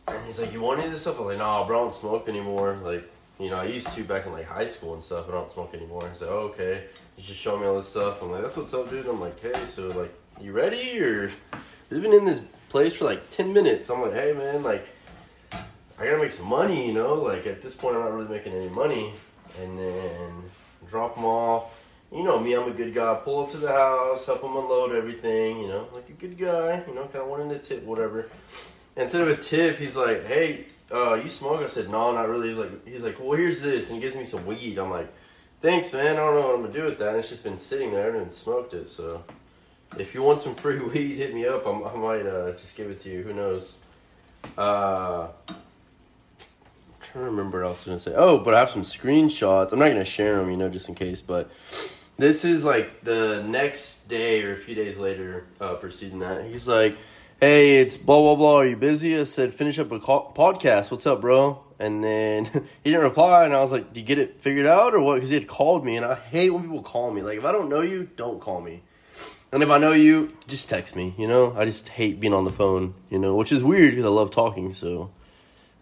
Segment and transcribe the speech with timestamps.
[0.06, 1.92] And he's like, "You want any of this stuff?" I'm like, "Nah, bro, I don't
[1.92, 5.26] smoke anymore." Like, you know, I used to back in like high school and stuff.
[5.26, 6.08] But I don't smoke anymore.
[6.10, 6.84] He's like, "Oh, okay."
[7.16, 8.20] He's just showing me all this stuff.
[8.22, 11.30] I'm like, "That's what's up, dude." I'm like, "Hey, so like, you ready?" Or
[11.90, 13.88] he's been in this place for like ten minutes.
[13.90, 14.86] I'm like, "Hey, man, like."
[15.96, 17.14] I gotta make some money, you know.
[17.14, 19.14] Like at this point, I'm not really making any money,
[19.62, 20.42] and then
[20.88, 21.72] drop them off.
[22.12, 23.14] You know me, I'm a good guy.
[23.24, 25.60] Pull up to the house, help them unload everything.
[25.60, 26.82] You know, like a good guy.
[26.86, 28.28] You know, kind of wanting to tip, whatever.
[28.96, 32.48] Instead of a tip, he's like, "Hey, uh, you smoke?" I said, "No, not really."
[32.48, 34.78] He's like, "He's like, well, here's this," and he gives me some weed.
[34.78, 35.12] I'm like,
[35.60, 36.16] "Thanks, man.
[36.16, 38.16] I don't know what I'm gonna do with that." And it's just been sitting there
[38.16, 38.88] and smoked it.
[38.88, 39.22] So,
[39.98, 41.66] if you want some free weed, hit me up.
[41.66, 43.22] I'm, i might uh, just give it to you.
[43.22, 43.76] Who knows?
[44.58, 45.28] Uh,
[47.00, 48.14] trying to remember what I was to say.
[48.14, 49.72] Oh, but I have some screenshots.
[49.72, 51.20] I'm not going to share them, you know, just in case.
[51.20, 51.50] But
[52.18, 56.44] this is like the next day or a few days later, uh, preceding that.
[56.44, 56.96] He's like,
[57.40, 58.56] "Hey, it's blah blah blah.
[58.58, 60.90] Are you busy?" I said, "Finish up a call- podcast.
[60.90, 62.44] What's up, bro?" And then
[62.84, 65.14] he didn't reply, and I was like, "Do you get it figured out or what?"
[65.14, 67.22] Because he had called me, and I hate when people call me.
[67.22, 68.82] Like, if I don't know you, don't call me.
[69.54, 71.14] And if I know you, just text me.
[71.16, 72.92] You know, I just hate being on the phone.
[73.08, 74.72] You know, which is weird because I love talking.
[74.72, 75.12] So,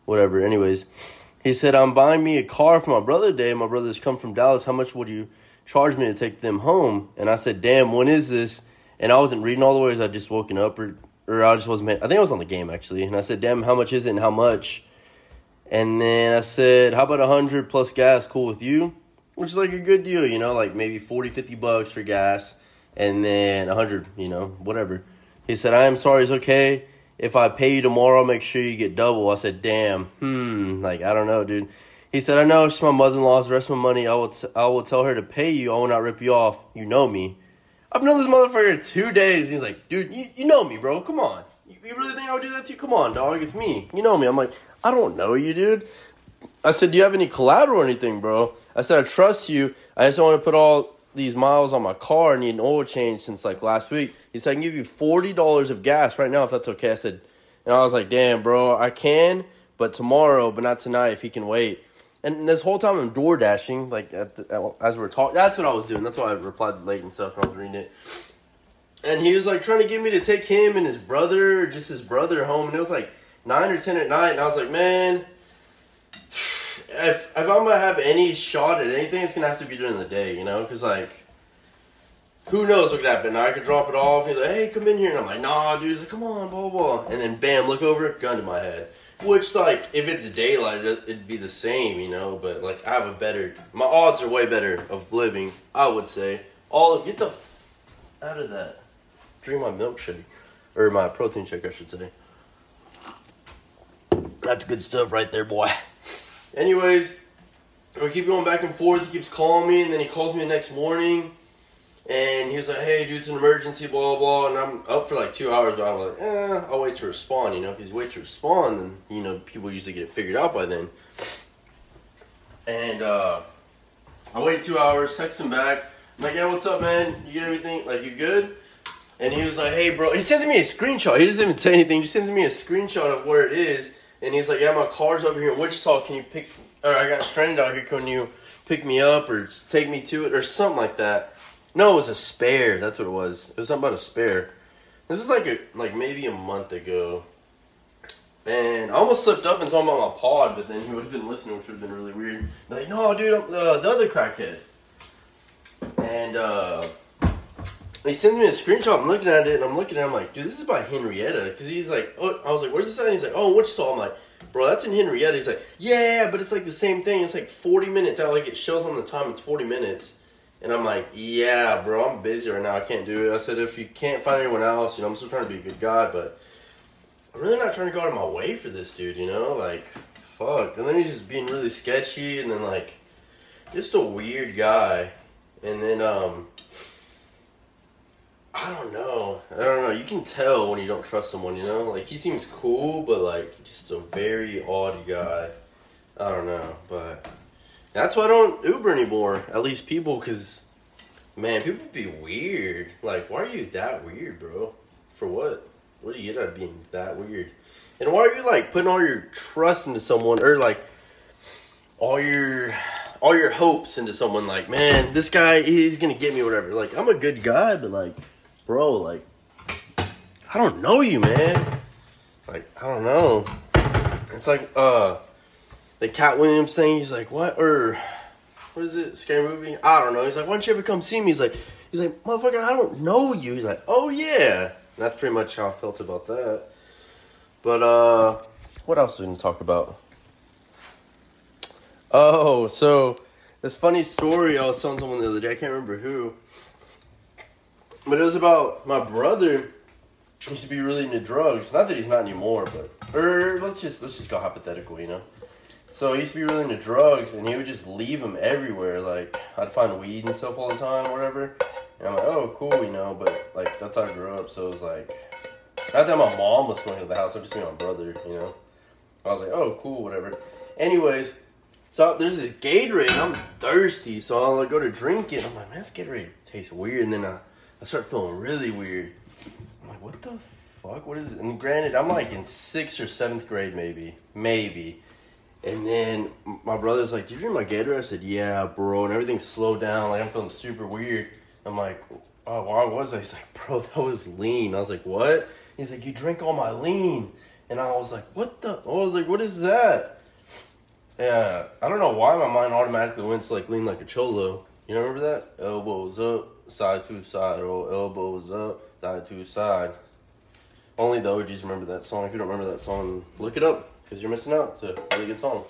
[0.04, 0.44] whatever.
[0.44, 0.84] Anyways,
[1.42, 3.54] he said, I'm buying me a car for my brother today.
[3.54, 4.64] My brother's come from Dallas.
[4.64, 5.26] How much would you
[5.64, 7.08] charge me to take them home?
[7.16, 8.60] And I said, Damn, when is this?
[9.00, 10.00] And I wasn't reading all the words.
[10.00, 11.88] I just woken up, or, or I just wasn't.
[11.88, 13.04] I think I was on the game actually.
[13.04, 14.84] And I said, Damn, how much is it and how much?
[15.70, 18.26] And then I said, How about a 100 plus gas?
[18.26, 18.94] Cool with you?
[19.34, 22.54] Which is like a good deal, you know, like maybe 40, 50 bucks for gas.
[22.96, 25.02] And then a 100, you know, whatever.
[25.46, 26.84] He said, I am sorry, it's okay
[27.22, 29.30] if I pay you tomorrow, make sure you get double.
[29.30, 31.68] I said, damn, hmm, like, I don't know, dude.
[32.10, 34.06] He said, I know it's my mother-in-law's the rest of my money.
[34.08, 35.72] I will, t- I will tell her to pay you.
[35.72, 36.58] I will not rip you off.
[36.74, 37.38] You know me.
[37.92, 39.48] I've known this motherfucker two days.
[39.48, 41.00] He's like, dude, you, you know me, bro.
[41.00, 41.44] Come on.
[41.66, 42.78] You, you really think I would do that to you?
[42.78, 43.40] Come on, dog.
[43.40, 43.88] It's me.
[43.94, 44.26] You know me.
[44.26, 44.52] I'm like,
[44.82, 45.86] I don't know you, dude.
[46.64, 48.52] I said, do you have any collateral or anything, bro?
[48.74, 49.74] I said, I trust you.
[49.96, 52.34] I just don't want to put all these miles on my car.
[52.34, 54.14] I need an oil change since like last week.
[54.32, 56.92] He said, I can give you $40 of gas right now if that's okay.
[56.92, 57.20] I said,
[57.64, 59.44] and I was like, damn, bro, I can,
[59.78, 61.84] but tomorrow, but not tonight if he can wait.
[62.24, 65.34] And this whole time I'm door dashing, like the, as we are talking.
[65.34, 66.04] That's what I was doing.
[66.04, 67.92] That's why I replied late and stuff I was reading it.
[69.04, 71.88] And he was like trying to get me to take him and his brother, just
[71.88, 72.66] his brother, home.
[72.66, 73.10] And it was like
[73.44, 74.30] nine or ten at night.
[74.30, 75.24] And I was like, man,
[76.92, 79.98] if if I'm gonna have any shot at anything, it's gonna have to be during
[79.98, 80.62] the day, you know?
[80.62, 81.10] Because like
[82.48, 83.36] who knows what could happen?
[83.36, 84.26] I could drop it off.
[84.26, 85.10] He's like, hey, come in here.
[85.10, 85.90] And I'm like, nah, dude.
[85.90, 87.06] He's like, come on, blah, blah.
[87.06, 88.88] And then bam, look over, gun to my head.
[89.22, 92.38] Which, like, if it's daylight, it'd be the same, you know?
[92.42, 96.08] But, like, I have a better, my odds are way better of living, I would
[96.08, 96.40] say.
[96.70, 97.62] All of, get the f-
[98.20, 98.82] out of that.
[99.42, 100.24] Drink my milkshake.
[100.74, 102.10] Or my protein shake, I should say.
[104.40, 105.70] That's good stuff right there, boy.
[106.54, 107.12] Anyways,
[108.00, 109.06] we keep going back and forth.
[109.06, 111.32] He keeps calling me, and then he calls me the next morning
[112.08, 115.14] and he was like, "Hey, dude, it's an emergency, blah blah." And I'm up for
[115.14, 118.10] like two hours, but I'm like, "Eh, I'll wait to respond." You know, you wait
[118.12, 120.90] to respond, then you know people usually get it figured out by then.
[122.66, 123.42] And uh,
[124.34, 125.84] I wait two hours, text him back.
[126.18, 127.22] I'm like, "Yeah, what's up, man?
[127.26, 127.86] You get everything?
[127.86, 128.56] Like, you good?"
[129.20, 131.20] And he was like, "Hey, bro." He sends me a screenshot.
[131.20, 132.00] He doesn't even say anything.
[132.00, 133.94] He sends me a screenshot of where it is.
[134.22, 136.02] And he's like, "Yeah, my car's over here in Wichita.
[136.02, 136.48] Can you pick?
[136.84, 137.84] Or I got stranded out here.
[137.84, 138.28] Can you
[138.66, 141.34] pick me up or take me to it or something like that?"
[141.74, 142.78] No, it was a spare.
[142.78, 143.50] That's what it was.
[143.50, 144.50] It was something about a spare.
[145.08, 147.24] This was like a like maybe a month ago.
[148.44, 151.04] And I almost slipped up and told him about my pod, but then he would
[151.04, 152.48] have been listening, which would have been really weird.
[152.68, 154.58] Like, no, dude, uh, the other crackhead.
[155.98, 156.84] And uh,
[158.04, 159.00] he sends me a screenshot.
[159.00, 160.04] I'm looking at it, and I'm looking at.
[160.04, 162.72] it, I'm like, dude, this is by Henrietta, because he's like, oh, I was like,
[162.72, 163.04] where's this at?
[163.04, 163.92] And he's like, oh, Wichita.
[163.92, 164.16] I'm like,
[164.52, 165.34] bro, that's in Henrietta.
[165.34, 167.22] He's like, yeah, but it's like the same thing.
[167.22, 168.32] It's like 40 minutes out.
[168.32, 169.30] Like it shows on the time.
[169.30, 170.16] It's 40 minutes.
[170.62, 172.76] And I'm like, yeah, bro, I'm busy right now.
[172.76, 173.34] I can't do it.
[173.34, 175.58] I said, if you can't find anyone else, you know, I'm still trying to be
[175.58, 176.40] a good guy, but
[177.34, 179.54] I'm really not trying to go out of my way for this dude, you know?
[179.54, 179.84] Like,
[180.38, 180.76] fuck.
[180.76, 182.92] And then he's just being really sketchy, and then, like,
[183.74, 185.10] just a weird guy.
[185.64, 186.46] And then, um,
[188.54, 189.40] I don't know.
[189.50, 189.90] I don't know.
[189.90, 191.84] You can tell when you don't trust someone, you know?
[191.84, 195.48] Like, he seems cool, but, like, just a very odd guy.
[196.18, 197.26] I don't know, but
[197.92, 199.42] that's why I don't Uber anymore.
[199.48, 200.62] At least people, because
[201.36, 202.90] man, people be weird.
[203.02, 204.74] Like, why are you that weird, bro?
[205.14, 205.66] For what?
[206.02, 207.50] What do you get out of being that weird?
[208.00, 210.80] And why are you like putting all your trust into someone, or like
[211.98, 212.74] all your
[213.20, 214.46] all your hopes into someone?
[214.46, 216.74] Like, man, this guy he's gonna get me whatever.
[216.74, 218.16] Like, I'm a good guy, but like,
[218.66, 219.26] bro, like,
[220.52, 221.80] I don't know you, man.
[222.46, 223.44] Like, I don't know.
[224.32, 225.18] It's like uh,
[225.98, 226.98] the Katt Williams thing.
[226.98, 227.98] He's like, what or
[228.74, 229.16] what is it?
[229.16, 229.76] Scary movie?
[229.82, 230.24] I don't know.
[230.24, 231.28] He's like, why don't you ever come see me?
[231.28, 231.54] He's like,
[231.90, 233.54] he's like, motherfucker, I don't know you.
[233.54, 234.62] He's like, oh yeah.
[234.64, 236.64] And that's pretty much how I felt about that.
[237.62, 238.42] But uh,
[238.86, 239.98] what else did we talk about?
[242.10, 243.16] Oh, so
[243.62, 245.52] this funny story I was telling someone the other day.
[245.52, 246.34] I can't remember who,
[248.06, 249.72] but it was about my brother.
[250.48, 251.72] Used to be really into drugs.
[251.72, 255.22] Not that he's not anymore, but or let's just let's just go hypothetical, you know.
[255.92, 259.00] So he used to be really into drugs, and he would just leave them everywhere.
[259.00, 261.56] Like I'd find weed and stuff all the time, whatever.
[262.00, 263.14] And I'm like, oh, cool, you know.
[263.16, 264.50] But like that's how I grew up.
[264.50, 265.10] So it was like,
[265.94, 267.36] not that my mom was going to the house.
[267.36, 268.54] I just me my brother, you know.
[269.24, 270.36] I was like, oh, cool, whatever.
[270.76, 271.34] Anyways,
[271.90, 273.16] so there's this Gatorade.
[273.16, 275.44] I'm thirsty, so I'll like, go to drink it.
[275.44, 277.04] I'm like, man, this Gatorade tastes weird.
[277.04, 277.38] And then I,
[277.82, 279.10] I start feeling really weird.
[279.82, 280.38] I'm like, what the
[280.80, 281.04] fuck?
[281.04, 281.40] What is it?
[281.40, 285.02] And granted, I'm like in sixth or seventh grade, maybe, maybe.
[285.64, 286.30] And then
[286.62, 289.80] my brother's like, "Did you drink my Gatorade?" I said, "Yeah, bro." And everything slowed
[289.80, 290.10] down.
[290.10, 291.26] Like I'm feeling super weird.
[291.66, 292.04] I'm like,
[292.46, 295.90] "Oh, why was I?" He's like, "Bro, that was lean." I was like, "What?" He's
[295.90, 297.32] like, "You drink all my lean."
[297.68, 300.20] And I was like, "What the?" I was like, "What is that?"
[301.18, 304.66] Yeah, I don't know why my mind automatically went to like lean like a cholo.
[304.86, 305.54] You remember that?
[305.64, 309.90] Elbows up, side to side, or elbows up, side to side.
[310.98, 312.26] Only the OGs remember that song.
[312.26, 314.72] If you don't remember that song, look it up because you're missing out.
[314.74, 315.64] It's a really good song.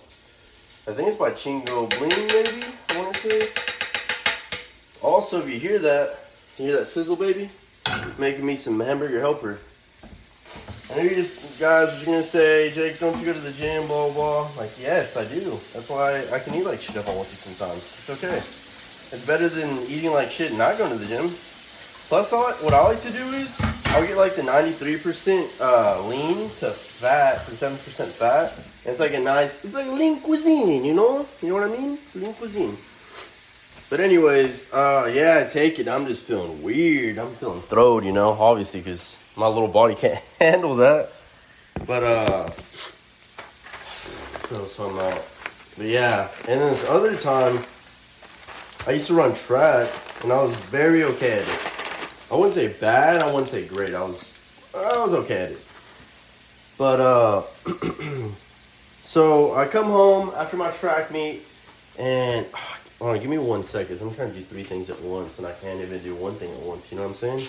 [0.88, 2.66] I think it's by Chingo Bling, maybe.
[2.90, 4.58] I want to say.
[5.00, 6.18] Also, if you hear that,
[6.58, 7.50] you hear that sizzle, baby,
[8.18, 9.58] making me some hamburger helper.
[10.90, 13.86] I know you just guys are gonna say, Jake, don't you go to the gym,
[13.86, 14.14] blah blah.
[14.14, 14.62] blah.
[14.62, 15.58] Like, yes, I do.
[15.72, 17.78] That's why I can eat like shit if I want to sometimes.
[17.78, 18.61] It's okay.
[19.12, 21.28] It's better than eating like shit and not going to the gym.
[22.08, 23.54] Plus, I, what I like to do is
[23.88, 28.56] I'll get like the 93% uh, lean to fat, to 7% fat.
[28.56, 31.26] And it's like a nice, it's like lean cuisine, you know?
[31.42, 31.98] You know what I mean?
[32.14, 32.76] Lean cuisine.
[33.90, 35.88] But anyways, uh, yeah, take it.
[35.88, 37.18] I'm just feeling weird.
[37.18, 41.12] I'm feeling throwed, you know, obviously, because my little body can't handle that.
[41.86, 42.48] But, uh,
[44.48, 45.22] feel something out.
[45.76, 47.62] But yeah, and then this other time,
[48.84, 49.88] I used to run track,
[50.24, 51.72] and I was very okay at it.
[52.32, 53.94] I wouldn't say bad, I wouldn't say great.
[53.94, 54.40] I was,
[54.74, 55.64] I was okay at it.
[56.76, 57.42] But, uh,
[59.04, 61.42] so I come home after my track meet,
[61.96, 62.44] and
[63.00, 64.00] on, give me one second.
[64.00, 66.50] I'm trying to do three things at once, and I can't even do one thing
[66.50, 66.90] at once.
[66.90, 67.46] You know what I'm saying?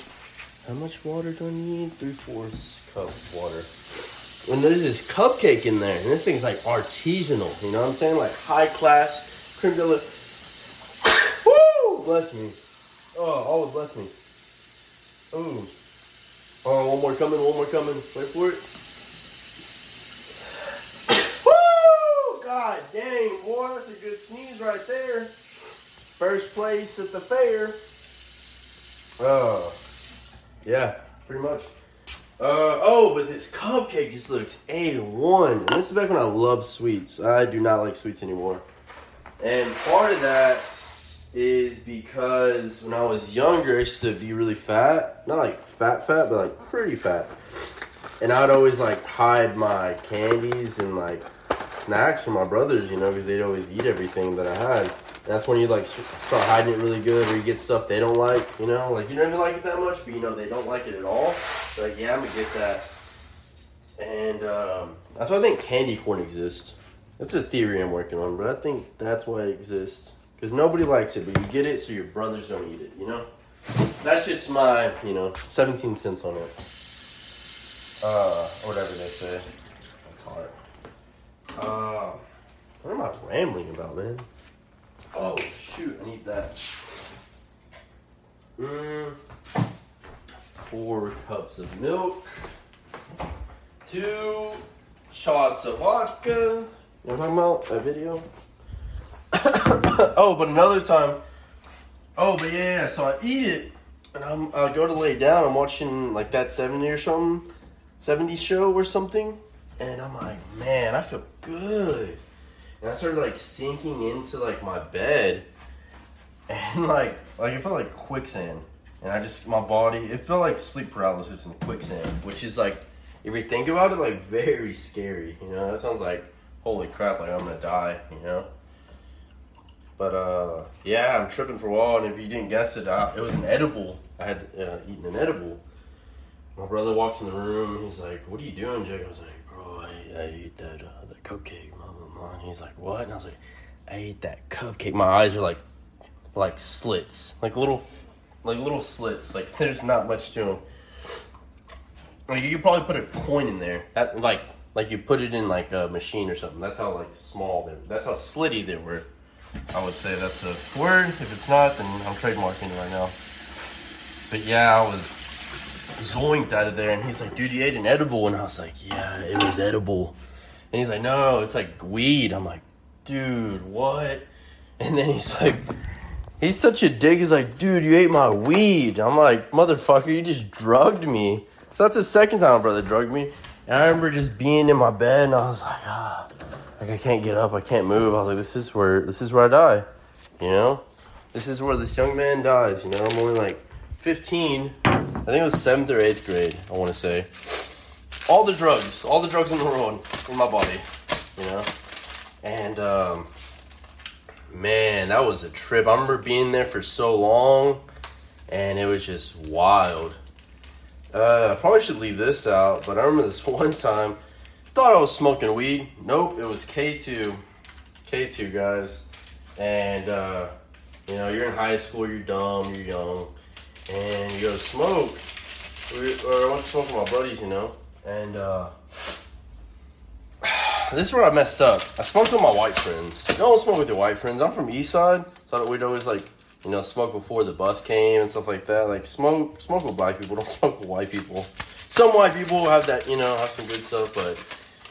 [0.67, 1.93] How much water do I need?
[1.93, 4.53] Three fourths cup of water.
[4.53, 7.63] And there's this cupcake in there, and this thing's like artisanal.
[7.63, 8.17] You know what I'm saying?
[8.17, 9.97] Like high class creme de la.
[12.05, 12.51] Bless me.
[13.17, 14.07] Oh, Allah bless me.
[15.33, 15.65] Ooh.
[16.65, 17.95] Oh, one more coming, one more coming.
[17.95, 18.59] Wait for it.
[21.45, 22.43] Woo!
[22.43, 25.23] God dang, boy, that's a good sneeze right there.
[25.23, 27.73] First place at the fair.
[29.25, 29.73] Oh,
[30.65, 30.95] yeah,
[31.27, 31.61] pretty much.
[32.39, 35.57] Uh, oh, but this cupcake just looks A1.
[35.59, 37.21] And this is back when I loved sweets.
[37.21, 38.61] I do not like sweets anymore.
[39.41, 40.57] And part of that
[41.33, 45.27] is because when I was younger, I used to be really fat.
[45.27, 47.29] Not like fat, fat, but like pretty fat.
[48.21, 51.23] And I'd always like hide my candies and like
[51.67, 54.83] snacks from my brothers, you know, because they'd always eat everything that I had.
[54.83, 57.99] And that's when you like start hiding it really good, or you get stuff they
[57.99, 60.35] don't like, you know, like you don't even like it that much, but you know
[60.35, 61.33] they don't like it at all.
[61.75, 62.89] They're like, yeah, I'm gonna get that.
[63.99, 66.73] And um, that's why I think candy corn exists.
[67.17, 70.11] That's a theory I'm working on, but I think that's why it exists.
[70.43, 73.07] Because nobody likes it, but you get it so your brothers don't eat it, you
[73.07, 73.27] know?
[74.03, 76.51] That's just my, you know, 17 cents on it.
[78.03, 79.39] Uh, whatever they say.
[80.09, 80.49] That's hard.
[81.57, 82.17] Uh,
[82.81, 84.19] what am I rambling about, man?
[85.15, 86.61] Oh, shoot, I need that.
[88.59, 89.13] Mm,
[90.69, 92.27] four cups of milk.
[93.89, 94.51] Two
[95.09, 96.29] shots of vodka.
[96.29, 96.67] You know
[97.05, 97.65] what I'm talking about?
[97.69, 98.21] That video?
[100.15, 101.15] oh, but another time.
[102.17, 102.87] Oh, but yeah.
[102.87, 103.71] So I eat it,
[104.13, 105.43] and I'm I go to lay down.
[105.43, 107.51] I'm watching like that seventy or something,
[107.99, 109.37] seventy show or something,
[109.79, 112.17] and I'm like, man, I feel good.
[112.81, 115.43] And I started like sinking into like my bed,
[116.49, 118.61] and like like it felt like quicksand,
[119.01, 122.77] and I just my body it felt like sleep paralysis and quicksand, which is like
[123.23, 125.37] if you think about it, like very scary.
[125.41, 126.23] You know, that sounds like
[126.63, 127.99] holy crap, like I'm gonna die.
[128.11, 128.45] You know.
[129.97, 133.15] But uh, yeah, I'm tripping for a while, and if you didn't guess it, I,
[133.15, 133.99] it was an edible.
[134.19, 135.59] I had uh, eaten an edible.
[136.57, 137.83] My brother walks in the room.
[137.83, 140.81] He's like, "What are you doing, Jake?" I was like, "Bro, I, I ate that
[140.81, 142.39] uh, cupcake, mama, mom.
[142.41, 143.01] He's like, what?
[143.01, 143.37] And I was like,
[143.89, 144.93] I ate that cupcake.
[144.93, 145.57] My eyes are like,
[146.35, 147.83] like slits, like little,
[148.43, 149.33] like little slits.
[149.33, 150.57] Like there's not much to them.
[152.27, 153.85] Like you could probably put a coin in there.
[153.93, 154.41] That like,
[154.75, 156.59] like you put it in like a machine or something.
[156.59, 157.75] That's how like small they.
[157.87, 159.03] That's how slitty they were.
[159.75, 161.09] I would say that's a word.
[161.09, 163.09] If it's not, then I'm trademarking it right now.
[164.29, 165.01] But yeah, I was
[166.11, 168.59] zoinked out of there, and he's like, "Dude, you ate an edible," and I was
[168.59, 170.15] like, "Yeah, it was edible."
[170.71, 172.61] And he's like, "No, it's like weed." I'm like,
[173.05, 174.23] "Dude, what?"
[174.79, 175.55] And then he's like,
[176.39, 177.19] he's such a dick.
[177.19, 181.83] He's like, "Dude, you ate my weed." I'm like, "Motherfucker, you just drugged me." So
[181.83, 183.31] that's the second time my brother drugged me.
[183.67, 186.27] And I remember just being in my bed, and I was like, "Ah."
[186.83, 188.13] Like I can't get up, I can't move.
[188.13, 189.83] I was like, this is where this is where I die,
[190.41, 190.81] you know.
[191.31, 192.83] This is where this young man dies.
[192.83, 193.57] You know, I'm only like
[193.99, 194.69] 15.
[194.83, 196.57] I think it was seventh or eighth grade.
[196.69, 197.25] I want to say.
[198.27, 200.79] All the drugs, all the drugs in the world in my body,
[201.37, 201.63] you know,
[202.43, 203.27] and um,
[204.53, 205.87] man, that was a trip.
[205.87, 207.81] I remember being there for so long,
[208.49, 210.15] and it was just wild.
[211.13, 214.17] Uh, I probably should leave this out, but I remember this one time
[214.73, 215.89] Thought I was smoking weed.
[216.03, 217.35] Nope, it was K2.
[218.11, 219.03] K2, guys.
[219.59, 220.47] And, uh,
[221.07, 223.27] you know, you're in high school, you're dumb, you're young,
[223.91, 225.11] and you go to smoke.
[225.93, 228.69] Or I went to smoke with my buddies, you know, and, uh,
[230.91, 231.83] this is where I messed up.
[231.99, 233.25] I smoked with my white friends.
[233.37, 234.41] don't smoke with your white friends.
[234.41, 236.27] I'm from East Side, so we'd always like,
[236.65, 238.87] you know, smoke before the bus came and stuff like that.
[238.87, 240.35] Like smoke, smoke with black people.
[240.37, 241.45] Don't smoke with white people.
[241.89, 244.35] Some white people have that, you know, have some good stuff, but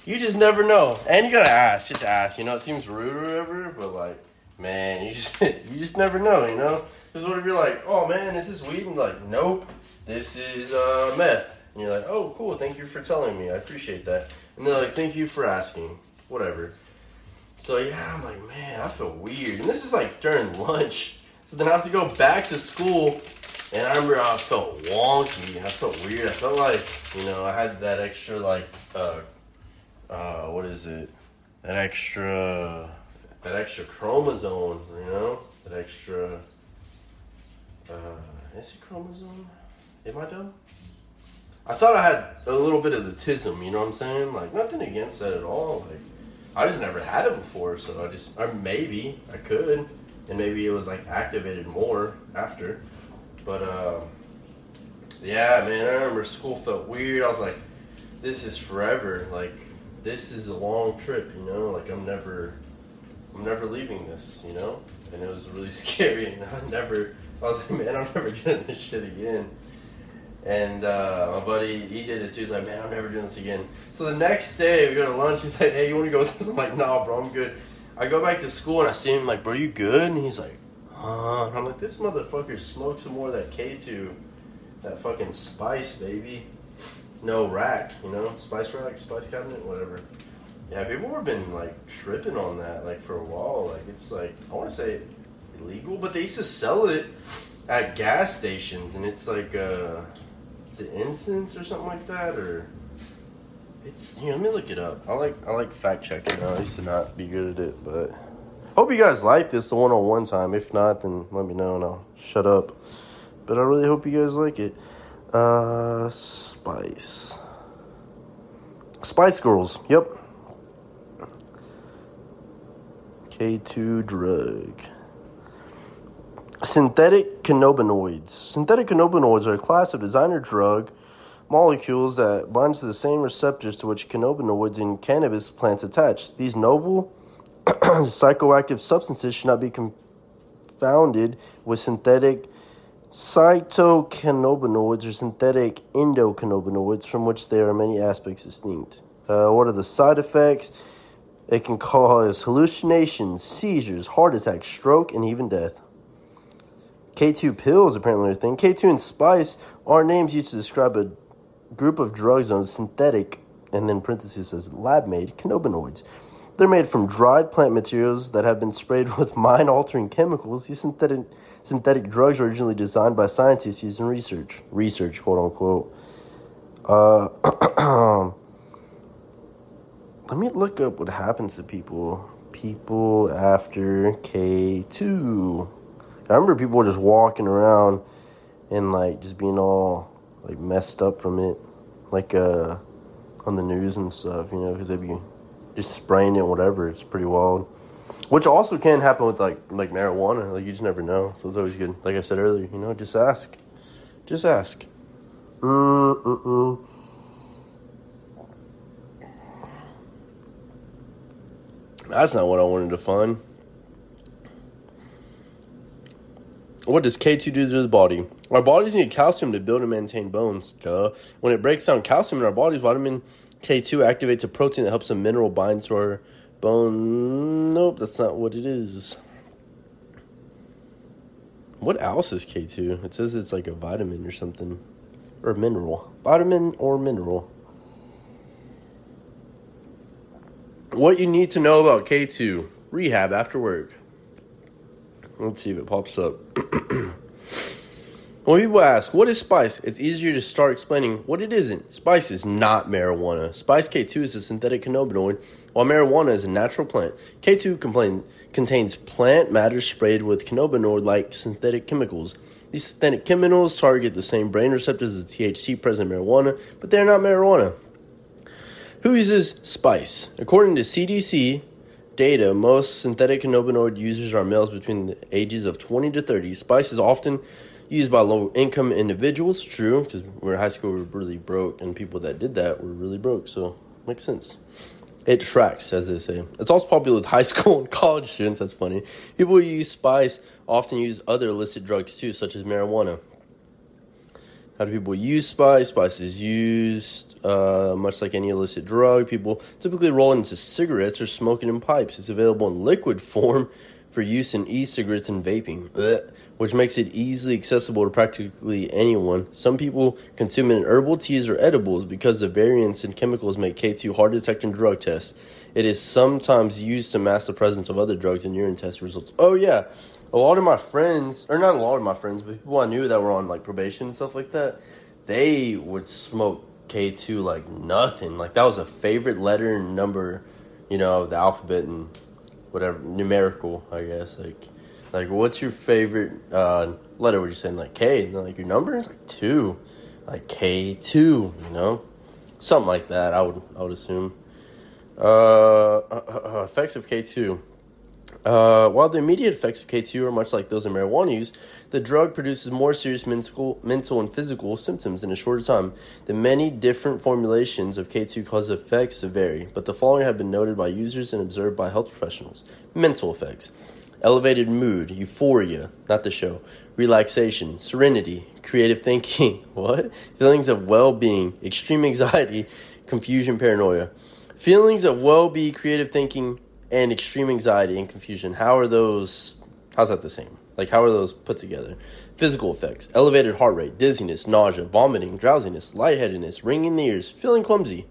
[0.04, 0.98] you just never know.
[1.08, 2.38] And you gotta ask, just ask.
[2.38, 4.24] You know, it seems rude or whatever, but like,
[4.58, 6.46] man, you just you just never know.
[6.46, 9.68] You know, because what if you're like, oh man, this is weed, and like, nope,
[10.06, 13.54] this is uh, meth, and you're like, oh cool, thank you for telling me, I
[13.54, 14.34] appreciate that.
[14.56, 16.74] And they're like, thank you for asking, whatever.
[17.56, 21.18] So yeah, I'm like, man, I feel weird, and this is like during lunch.
[21.44, 23.20] So then I have to go back to school,
[23.72, 25.62] and I remember I felt wonky.
[25.62, 26.28] I felt weird.
[26.28, 26.82] I felt like,
[27.14, 29.20] you know, I had that extra like uh,
[30.12, 31.10] uh, what is it?
[31.62, 32.90] That extra,
[33.42, 36.40] that extra chromosome, you know, that extra.
[37.88, 37.94] Uh,
[38.58, 39.48] is it chromosome?
[40.06, 40.52] Am I dumb?
[41.66, 44.32] I thought I had a little bit of the tism, you know what I'm saying?
[44.32, 45.86] Like nothing against that at all.
[45.88, 46.00] Like
[46.56, 49.88] I just never had it before, so I just or maybe I could,
[50.28, 52.82] and maybe it was like activated more after.
[53.44, 54.00] But uh,
[55.22, 57.22] yeah, man, I remember school felt weird.
[57.22, 57.56] I was like,
[58.20, 59.28] this is forever.
[59.30, 59.54] Like
[60.02, 61.70] this is a long trip, you know.
[61.70, 62.54] Like I'm never,
[63.34, 64.80] I'm never leaving this, you know.
[65.12, 67.16] And it was really scary, and I never.
[67.42, 69.50] I was like, man, I'm never doing this shit again.
[70.44, 72.40] And uh, my buddy, he did it too.
[72.42, 73.68] He's like, man, I'm never doing this again.
[73.92, 75.42] So the next day, we go to lunch.
[75.42, 76.48] He's like, hey, you want to go with us?
[76.48, 77.56] I'm like, nah, bro, I'm good.
[77.96, 80.02] I go back to school and I see him like, bro, you good?
[80.02, 80.56] And he's like,
[80.90, 81.50] huh?
[81.50, 84.12] I'm like, this motherfucker smoked some more of that K2,
[84.82, 86.46] that fucking spice, baby
[87.22, 90.00] no rack, you know, spice rack, spice cabinet, whatever.
[90.70, 93.72] Yeah, people have been like tripping on that like for a while.
[93.72, 95.00] Like it's like I want to say
[95.58, 97.06] illegal, but they used to sell it
[97.68, 100.00] at gas stations, and it's like uh,
[100.72, 102.66] is it incense or something like that, or
[103.84, 104.32] it's here.
[104.32, 105.08] Let me look it up.
[105.08, 106.42] I like I like fact checking.
[106.42, 108.12] I used to not be good at it, but
[108.74, 110.54] hope you guys like this the one on one time.
[110.54, 112.76] If not, then let me know and I'll shut up.
[113.44, 114.74] But I really hope you guys like it.
[115.32, 115.72] Uh.
[116.62, 117.38] Spice.
[119.02, 119.80] Spice Girls.
[119.88, 120.06] Yep.
[123.30, 124.80] K2 drug.
[126.62, 128.30] Synthetic cannabinoids.
[128.30, 130.92] Synthetic cannabinoids are a class of designer drug
[131.50, 136.36] molecules that bind to the same receptors to which cannabinoids in cannabis plants attach.
[136.36, 137.12] These novel
[137.66, 142.51] psychoactive substances should not be confounded with synthetic
[143.12, 149.00] Phytocannabinoids are synthetic endocannabinoids from which there are many aspects distinct.
[149.28, 150.70] Uh, what are the side effects?
[151.46, 155.78] It can cause hallucinations, seizures, heart attacks, stroke, and even death.
[157.14, 158.56] K2 pills apparently are a thing.
[158.56, 161.12] K2 and spice are names used to describe a
[161.76, 163.40] group of drugs on synthetic,
[163.74, 166.02] and then parentheses says lab made cannabinoids.
[166.56, 170.66] They're made from dried plant materials that have been sprayed with mind altering chemicals.
[170.66, 171.20] These synthetic
[171.62, 175.94] synthetic drugs were originally designed by scientists using research, research, quote unquote.
[176.84, 177.28] Uh,
[180.28, 182.28] let me look up what happens to people.
[182.52, 185.68] People after K2.
[186.28, 188.00] I remember people just walking around
[188.70, 190.10] and like just being all
[190.44, 191.58] like messed up from it,
[192.10, 192.76] like uh
[193.46, 195.16] on the news and stuff, you know, because they'd be
[195.74, 196.88] just spraying it, whatever.
[196.88, 197.66] It's pretty wild.
[198.28, 200.52] Which also can happen with like like marijuana.
[200.52, 201.34] Like you just never know.
[201.36, 201.94] So it's always good.
[202.04, 203.56] Like I said earlier, you know, just ask.
[204.26, 204.86] Just ask.
[205.60, 206.86] Mm-mm-mm.
[212.08, 213.38] That's not what I wanted to find.
[216.84, 218.26] What does K2 do to the body?
[218.50, 220.72] Our bodies need calcium to build and maintain bones.
[220.72, 221.12] Duh.
[221.40, 223.22] When it breaks down calcium in our bodies, vitamin
[223.62, 226.20] K2 activates a protein that helps a mineral bind to our
[226.60, 227.72] bone.
[227.72, 229.16] Nope, that's not what it is.
[231.78, 233.04] What else is K2?
[233.04, 234.80] It says it's like a vitamin or something.
[235.42, 236.12] Or mineral.
[236.22, 237.50] Vitamin or mineral.
[240.90, 243.94] What you need to know about K2 rehab after work.
[245.38, 246.36] Let's see if it pops up.
[248.44, 249.78] when people ask, what is spice?
[249.80, 251.92] It's easier to start explaining what it isn't.
[251.92, 253.54] Spice is not marijuana.
[253.54, 255.40] Spice K2 is a synthetic cannabinoid,
[255.72, 257.14] while marijuana is a natural plant.
[257.42, 262.34] K2 complain, contains plant matter sprayed with cannabinoid like synthetic chemicals.
[262.72, 267.04] These synthetic chemicals target the same brain receptors as THC present in marijuana, but they're
[267.04, 267.74] not marijuana.
[269.04, 270.28] Who uses spice?
[270.38, 271.62] According to CDC,
[272.16, 276.54] data, most synthetic cannabinoid users are males between the ages of 20 to 30.
[276.54, 277.38] Spice is often
[277.92, 279.62] used by low income individuals.
[279.62, 282.82] True, because we're in high school, we are really broke, and people that did that
[282.82, 283.48] were really broke.
[283.48, 283.76] So,
[284.06, 284.56] makes sense.
[285.26, 286.42] It tracks, as they say.
[286.58, 288.60] It's also popular with high school and college students.
[288.60, 289.02] That's funny.
[289.36, 293.20] People who use spice often use other illicit drugs too, such as marijuana.
[294.78, 295.90] How do people use spice?
[295.90, 299.28] Spice is used uh, much like any illicit drug.
[299.28, 302.18] People typically roll into cigarettes or smoking in pipes.
[302.18, 303.68] It's available in liquid form
[304.12, 305.90] for use in e-cigarettes and vaping,
[306.58, 309.52] which makes it easily accessible to practically anyone.
[309.52, 313.76] Some people consume it in herbal teas or edibles because the variants in chemicals make
[313.76, 315.34] K2 hard to detect in drug tests.
[315.74, 319.32] It is sometimes used to mask the presence of other drugs in urine test results.
[319.38, 319.84] Oh yeah,
[320.32, 322.86] a lot of my friends, or not a lot of my friends, but people I
[322.86, 324.80] knew that were on like probation and stuff like that,
[325.26, 328.38] they would smoke K2 like nothing.
[328.38, 330.42] Like that was a favorite letter and number,
[330.90, 332.08] you know, of the alphabet and
[332.70, 334.38] whatever numerical, I guess.
[334.38, 334.62] Like,
[335.12, 337.40] like what's your favorite uh, letter?
[337.40, 338.24] Would you saying like K?
[338.24, 339.78] And like your number is like two,
[340.26, 341.54] like K two.
[341.64, 342.02] You know,
[342.58, 343.34] something like that.
[343.34, 344.34] I would I would assume.
[345.18, 347.62] Uh, uh, uh effects of K two.
[348.44, 351.52] Uh, while the immediate effects of K2 are much like those of marijuana use,
[351.90, 355.92] the drug produces more serious mental, mental and physical symptoms in a shorter time.
[356.24, 360.50] The many different formulations of K2 cause effects to vary, but the following have been
[360.50, 362.64] noted by users and observed by health professionals.
[362.94, 363.70] Mental effects
[364.22, 366.60] elevated mood, euphoria, not the show,
[366.96, 370.12] relaxation, serenity, creative thinking, what?
[370.38, 372.66] Feelings of well being, extreme anxiety,
[373.06, 374.10] confusion, paranoia.
[374.56, 378.54] Feelings of well being, creative thinking, and extreme anxiety and confusion.
[378.54, 379.56] How are those?
[379.96, 380.58] How's that the same?
[380.76, 381.96] Like, how are those put together?
[382.36, 387.62] Physical effects elevated heart rate, dizziness, nausea, vomiting, drowsiness, lightheadedness, ringing in the ears, feeling
[387.62, 388.06] clumsy.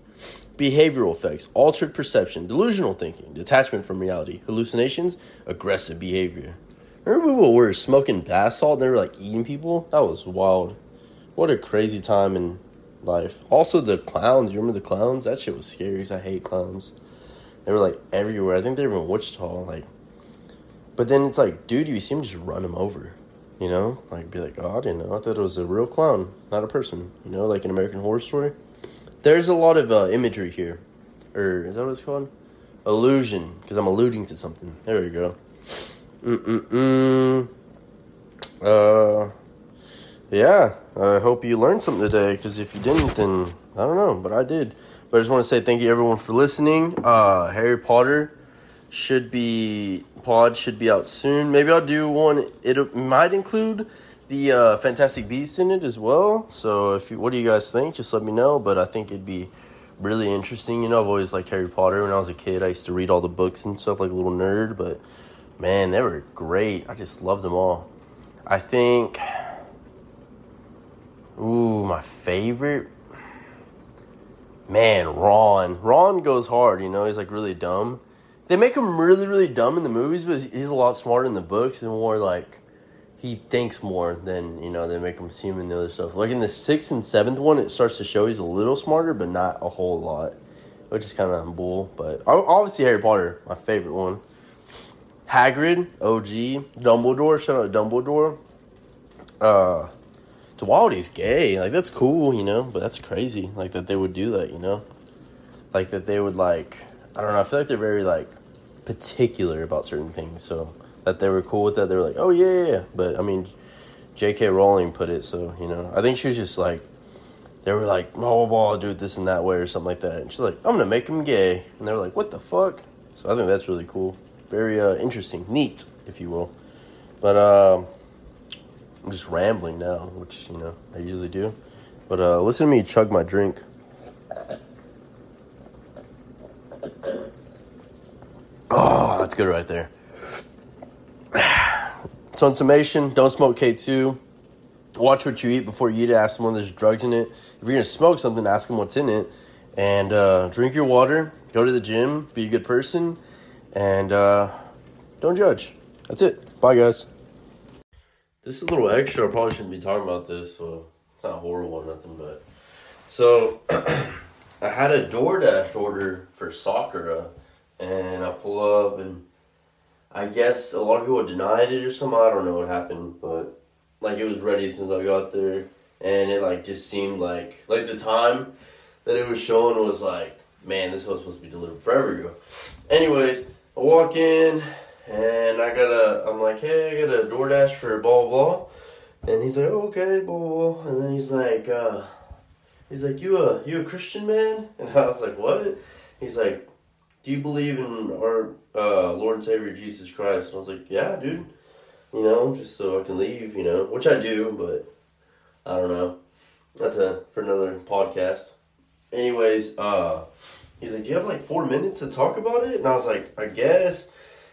[0.62, 6.56] Behavioral effects altered perception, delusional thinking, detachment from reality, hallucinations, aggressive behavior.
[7.04, 9.88] Remember people were smoking bath salt and they were like eating people?
[9.90, 10.76] That was wild.
[11.34, 12.60] What a crazy time in
[13.02, 13.40] life.
[13.50, 14.54] Also, the clowns.
[14.54, 15.24] You remember the clowns?
[15.24, 16.92] That shit was scary I hate clowns.
[17.66, 18.56] They were like everywhere.
[18.56, 19.64] I think they were in Wichita.
[19.64, 19.86] Like,
[20.96, 23.14] but then it's like, dude, you see him just run him over.
[23.60, 25.18] You know, like be like, oh, I didn't know.
[25.18, 27.10] I thought it was a real clown, not a person.
[27.26, 28.52] You know, like an American Horror Story.
[29.24, 30.80] There's a lot of uh, imagery here,
[31.36, 32.30] or is that what it's called?
[32.86, 34.76] Illusion, because I'm alluding to something.
[34.86, 35.36] There we go.
[36.24, 37.48] Mm mm mm.
[38.62, 39.32] Uh,
[40.32, 40.76] yeah.
[40.96, 42.36] I hope you learned something today.
[42.36, 44.16] Because if you didn't, then I don't know.
[44.16, 44.76] But I did.
[45.10, 46.96] But I just want to say thank you everyone for listening.
[47.04, 48.38] Uh, Harry Potter
[48.90, 51.52] should be pod should be out soon.
[51.52, 52.46] Maybe I'll do one.
[52.64, 53.88] It might include
[54.32, 56.48] the uh, Fantastic Beasts in it as well.
[56.50, 57.96] So if you, what do you guys think?
[57.96, 58.60] Just let me know.
[58.60, 59.50] But I think it'd be
[60.00, 60.82] really interesting.
[60.82, 62.02] You know, I've always liked Harry Potter.
[62.04, 64.10] When I was a kid, I used to read all the books and stuff like
[64.10, 64.78] a little nerd.
[64.78, 65.02] But
[65.60, 66.90] man, they were great.
[66.90, 67.90] I just loved them all.
[68.48, 69.20] I think.
[71.38, 72.88] Ooh, my favorite
[74.70, 75.82] man, Ron.
[75.82, 78.00] Ron goes hard, you know, he's like really dumb.
[78.48, 81.34] They make him really, really dumb in the movies, but he's a lot smarter in
[81.34, 82.61] the books and more like
[83.22, 86.16] he thinks more than, you know, they make him seem in the other stuff.
[86.16, 89.14] Like in the sixth and seventh one, it starts to show he's a little smarter,
[89.14, 90.34] but not a whole lot,
[90.90, 91.92] which is kind of bull.
[91.96, 94.22] But obviously, Harry Potter, my favorite one.
[95.30, 98.40] Hagrid, OG, Dumbledore, shout out Dumbledore.
[99.40, 99.90] Uh,
[100.62, 101.60] wild gay.
[101.60, 103.52] Like that's cool, you know, but that's crazy.
[103.56, 104.84] Like that they would do that, you know,
[105.74, 106.78] like that they would like
[107.16, 107.40] I don't know.
[107.40, 108.30] I feel like they're very like
[108.86, 110.42] particular about certain things.
[110.42, 111.90] So that they were cool with that.
[111.90, 112.84] They were like, oh yeah, yeah.
[112.96, 113.48] But I mean,
[114.16, 114.50] J.K.
[114.50, 115.92] Rowling put it, so you know.
[115.96, 116.82] I think she was just like,
[117.64, 120.02] they were like, blah blah blah, do it this and that way or something like
[120.02, 120.22] that.
[120.22, 122.82] And she's like, I'm gonna make him gay, and they were like, what the fuck?
[123.16, 124.18] So I think that's really cool,
[124.50, 126.52] very uh, interesting, neat, if you will.
[127.20, 127.86] But um,
[129.04, 131.54] I'm just rambling now, which you know I usually do.
[132.08, 133.62] But uh, listen to me chug my drink.
[138.70, 139.90] Oh, that's good right there.
[142.42, 144.18] So in summation, don't smoke K2.
[144.96, 146.12] Watch what you eat before you eat.
[146.12, 147.28] Ask someone there's drugs in it.
[147.30, 149.32] If you're gonna smoke something, ask them what's in it.
[149.78, 151.34] And uh, drink your water.
[151.54, 152.30] Go to the gym.
[152.34, 153.16] Be a good person.
[153.74, 154.50] And uh,
[155.20, 155.74] don't judge.
[156.08, 156.60] That's it.
[156.60, 157.06] Bye, guys.
[158.44, 159.28] This is a little extra.
[159.28, 160.58] I probably shouldn't be talking about this.
[160.58, 162.44] So it's not horrible or nothing, but
[163.08, 167.28] so I had a DoorDash order for Sakura,
[167.80, 169.28] and I pull up and
[170.14, 172.20] I guess a lot of people denied it or something.
[172.20, 173.62] I don't know what happened, but
[174.02, 175.66] like it was ready as I got there,
[176.02, 178.54] and it like just seemed like like the time
[179.06, 182.36] that it was showing was like, man, this was supposed to be delivered forever ago.
[182.90, 183.48] Anyways,
[183.78, 184.62] I walk in
[185.08, 188.66] and I got a, I'm like, hey, I got a DoorDash for blah blah,
[189.28, 192.04] and he's like, okay, blah blah, and then he's like, uh,
[192.90, 194.68] he's like, you a you a Christian man?
[194.80, 195.78] And I was like, what?
[196.20, 196.68] He's like,
[197.24, 200.48] do you believe in our uh, Lord and Savior Jesus Christ?
[200.48, 201.46] And I was like, yeah, dude.
[202.14, 205.90] You know, just so I can leave, you know, which I do, but I don't
[205.90, 206.18] know.
[206.76, 208.50] That's a for another podcast.
[209.14, 210.26] Anyways, uh,
[210.80, 212.76] he's like, do you have like four minutes to talk about it?
[212.76, 214.10] And I was like, I guess.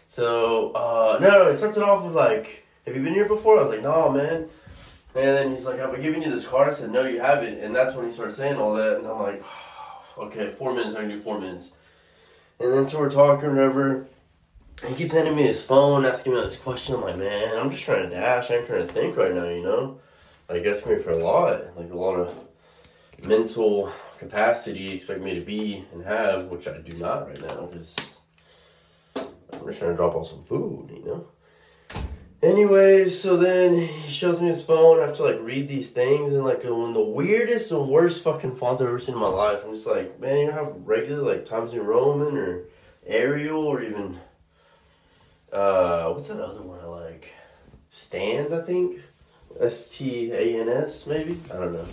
[0.07, 3.57] So, uh, no, no, he starts it off with like, have you been here before?
[3.57, 4.47] I was like, no, man.
[5.15, 6.69] And then he's like, have I given you this card?
[6.69, 7.59] I said, no, you haven't.
[7.59, 8.97] And that's when he started saying all that.
[8.97, 9.43] And I'm like,
[10.17, 11.73] okay, four minutes, I can do four minutes.
[12.59, 14.07] And then so we're talking, whatever.
[14.85, 16.95] He keeps handing me his phone, asking me this question.
[16.95, 18.51] I'm like, man, I'm just trying to dash.
[18.51, 19.99] I'm trying to think right now, you know?
[20.49, 21.77] Like, that's me for a lot.
[21.77, 22.33] Like, a lot of
[23.21, 27.65] mental capacity you expect me to be and have, which I do not right now,
[27.65, 27.95] because
[29.15, 31.27] I'm just trying to drop off some food, you know?
[32.41, 34.99] Anyways, so then he shows me his phone.
[34.99, 38.23] I have to like read these things and like one of the weirdest and worst
[38.23, 39.61] fucking fonts I've ever seen in my life.
[39.65, 42.63] I'm just like, man, you don't have regular like Times New Roman or
[43.05, 44.19] Arial or even
[45.51, 47.33] uh what's that other one I like?
[47.89, 49.01] Stans, I think.
[49.59, 51.37] S T A N S, maybe?
[51.53, 51.87] I don't know.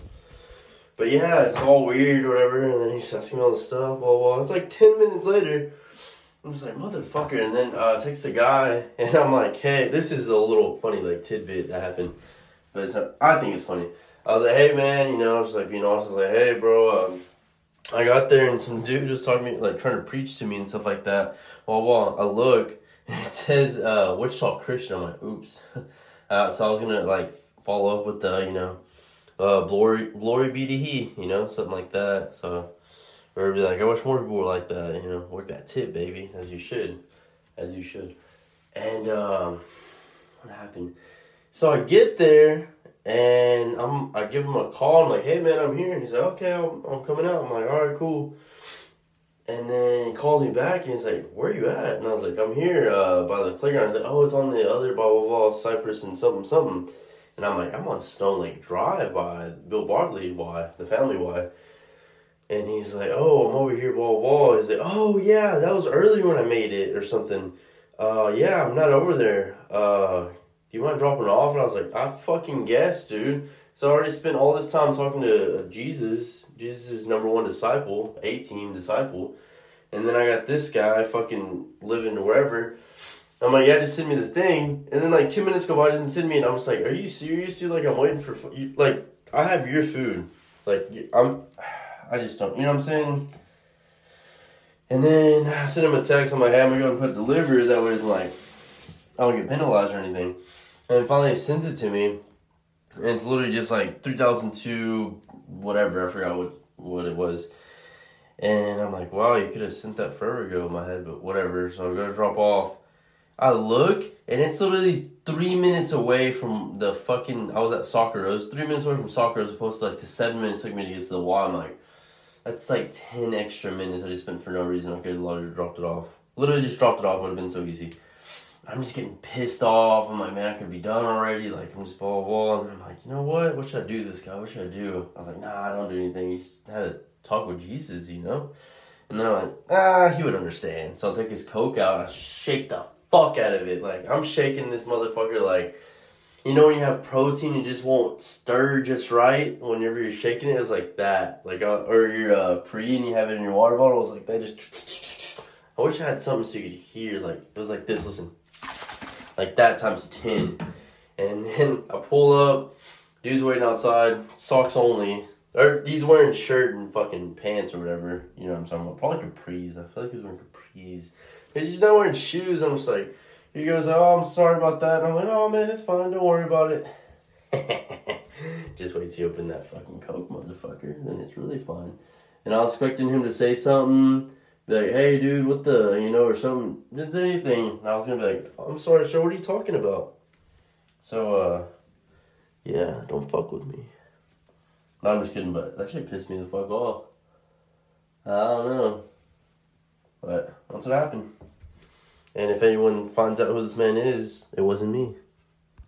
[0.96, 3.98] But yeah, it's all weird or whatever, and then he's asking me all this stuff,
[3.98, 4.42] blah blah.
[4.42, 5.72] It's like ten minutes later
[6.46, 7.44] I'm just like, motherfucker.
[7.44, 11.00] And then uh, takes a guy, and I'm like, hey, this is a little funny,
[11.00, 12.14] like, tidbit that happened.
[12.72, 13.88] But it's not, I think it's funny.
[14.24, 16.06] I was like, hey, man, you know, I was like, being honest.
[16.06, 17.22] I was like, hey, bro, um,
[17.92, 20.46] I got there, and some dude was talking to me, like, trying to preach to
[20.46, 21.36] me and stuff like that.
[21.66, 24.96] Well, well, I look, and it says, uh, Wichita Christian.
[24.96, 25.60] I'm like, oops.
[26.28, 27.32] Uh, so I was gonna, like,
[27.62, 28.78] follow up with the, you know,
[29.38, 32.34] uh, glory, glory be to he, you know, something like that.
[32.34, 32.70] So
[33.36, 35.92] or be like, I wish more people were like that, you know, work that tip,
[35.92, 36.98] baby, as you should,
[37.56, 38.16] as you should.
[38.74, 39.60] And um,
[40.42, 40.96] what happened?
[41.52, 42.70] So I get there
[43.04, 45.04] and I'm I give him a call.
[45.04, 45.92] I'm like, hey man, I'm here.
[45.92, 47.44] And he's like, okay, I'm, I'm coming out.
[47.44, 48.36] I'm like, all right, cool.
[49.48, 51.96] And then he calls me back and he's like, where are you at?
[51.96, 53.86] And I was like, I'm here uh, by the playground.
[53.92, 56.92] He's like, oh, it's on the other blah blah blah Cypress and something something.
[57.36, 61.48] And I'm like, I'm on Stone Lake Drive by Bill Bartley Why the family Y.
[62.48, 65.86] And he's like, "Oh, I'm over here, blah blah." He's like, "Oh yeah, that was
[65.86, 67.52] early when I made it or something."
[67.98, 69.56] Uh, yeah, I'm not over there.
[69.70, 71.52] Uh, do you mind dropping off?
[71.52, 74.96] And I was like, "I fucking guess, dude." So I already spent all this time
[74.96, 79.36] talking to Jesus, Jesus' number one disciple, team disciple,
[79.92, 82.78] and then I got this guy fucking living wherever.
[83.42, 85.90] I'm like, yeah, just send me the thing, and then like two minutes go by,
[85.90, 87.70] doesn't send me, and I'm just like, are you serious, dude?
[87.70, 88.34] Like I'm waiting for,
[88.76, 90.30] like I have your food,
[90.64, 91.42] like I'm.
[92.10, 93.28] I just don't, you know what I'm saying?
[94.90, 96.32] And then I sent him a text.
[96.32, 97.64] I'm like, hey, I'm going to put deliver.
[97.64, 98.32] That way it's like,
[99.18, 100.36] I don't get penalized or anything.
[100.88, 102.18] And finally he sends it to me.
[102.94, 106.08] And it's literally just like 3002, whatever.
[106.08, 107.48] I forgot what, what it was.
[108.38, 111.22] And I'm like, wow, you could have sent that forever ago in my head, but
[111.22, 111.70] whatever.
[111.70, 112.76] So I'm gonna drop off.
[113.38, 117.54] I look, and it's literally three minutes away from the fucking.
[117.54, 118.26] I was at soccer.
[118.26, 120.68] It was three minutes away from soccer as opposed to like the seven minutes it
[120.68, 121.44] took me to get to the Y.
[121.44, 121.78] I'm like,
[122.46, 124.92] that's like 10 extra minutes I just spent for no reason.
[124.92, 126.06] I could have dropped it off.
[126.36, 127.20] Literally just dropped it off.
[127.20, 127.92] Would have been so easy.
[128.68, 130.08] I'm just getting pissed off.
[130.08, 131.48] I'm like, man, I could be done already.
[131.48, 132.60] Like, I'm just blah, blah, blah.
[132.60, 133.56] And then I'm like, you know what?
[133.56, 134.36] What should I do this guy?
[134.36, 135.08] What should I do?
[135.16, 136.30] I was like, nah, I don't do anything.
[136.30, 138.50] You just had to talk with Jesus, you know?
[139.10, 141.00] And then I'm like, ah, he would understand.
[141.00, 143.82] So I take his coke out and I shake the fuck out of it.
[143.82, 145.80] Like I'm shaking this motherfucker like
[146.46, 149.60] you know when you have protein it just won't stir just right?
[149.60, 151.42] Whenever you're shaking it it's like that.
[151.44, 154.12] Like uh, or your uh, pre and you have it in your water bottle it's
[154.12, 154.60] like that just
[155.76, 158.30] i wish i had something so you could hear like it was like this listen.
[159.36, 160.58] Like that times 10
[161.18, 162.76] and then i pull up
[163.24, 165.24] dude's waiting outside socks only.
[165.52, 168.98] Or he's wearing shirt and fucking pants or whatever you know what i'm talking about?
[168.98, 171.08] Probably capris i feel like he's wearing capris.
[171.52, 173.16] Because he's not wearing shoes i'm just like
[173.56, 174.98] he goes, Oh, I'm sorry about that.
[175.02, 176.10] And I'm like, Oh, man, it's fine.
[176.10, 176.86] Don't worry about it.
[178.76, 181.02] Just wait till you open that fucking Coke, motherfucker.
[181.04, 181.98] Then it's really fine.
[182.44, 184.30] And I was expecting him to say something,
[184.68, 186.82] be like, Hey, dude, what the, you know, or something.
[186.94, 187.78] Didn't say anything.
[187.78, 189.22] And I was to be like, I'm sorry, sir.
[189.22, 190.16] What are you talking about?
[191.00, 191.64] So, uh,
[192.64, 193.86] yeah, don't fuck with me.
[195.02, 197.04] No, I'm just kidding, but that shit pissed me the fuck off.
[198.26, 199.04] I don't know.
[200.20, 201.30] But that's what happened.
[202.36, 205.14] And if anyone finds out who this man is, it wasn't me.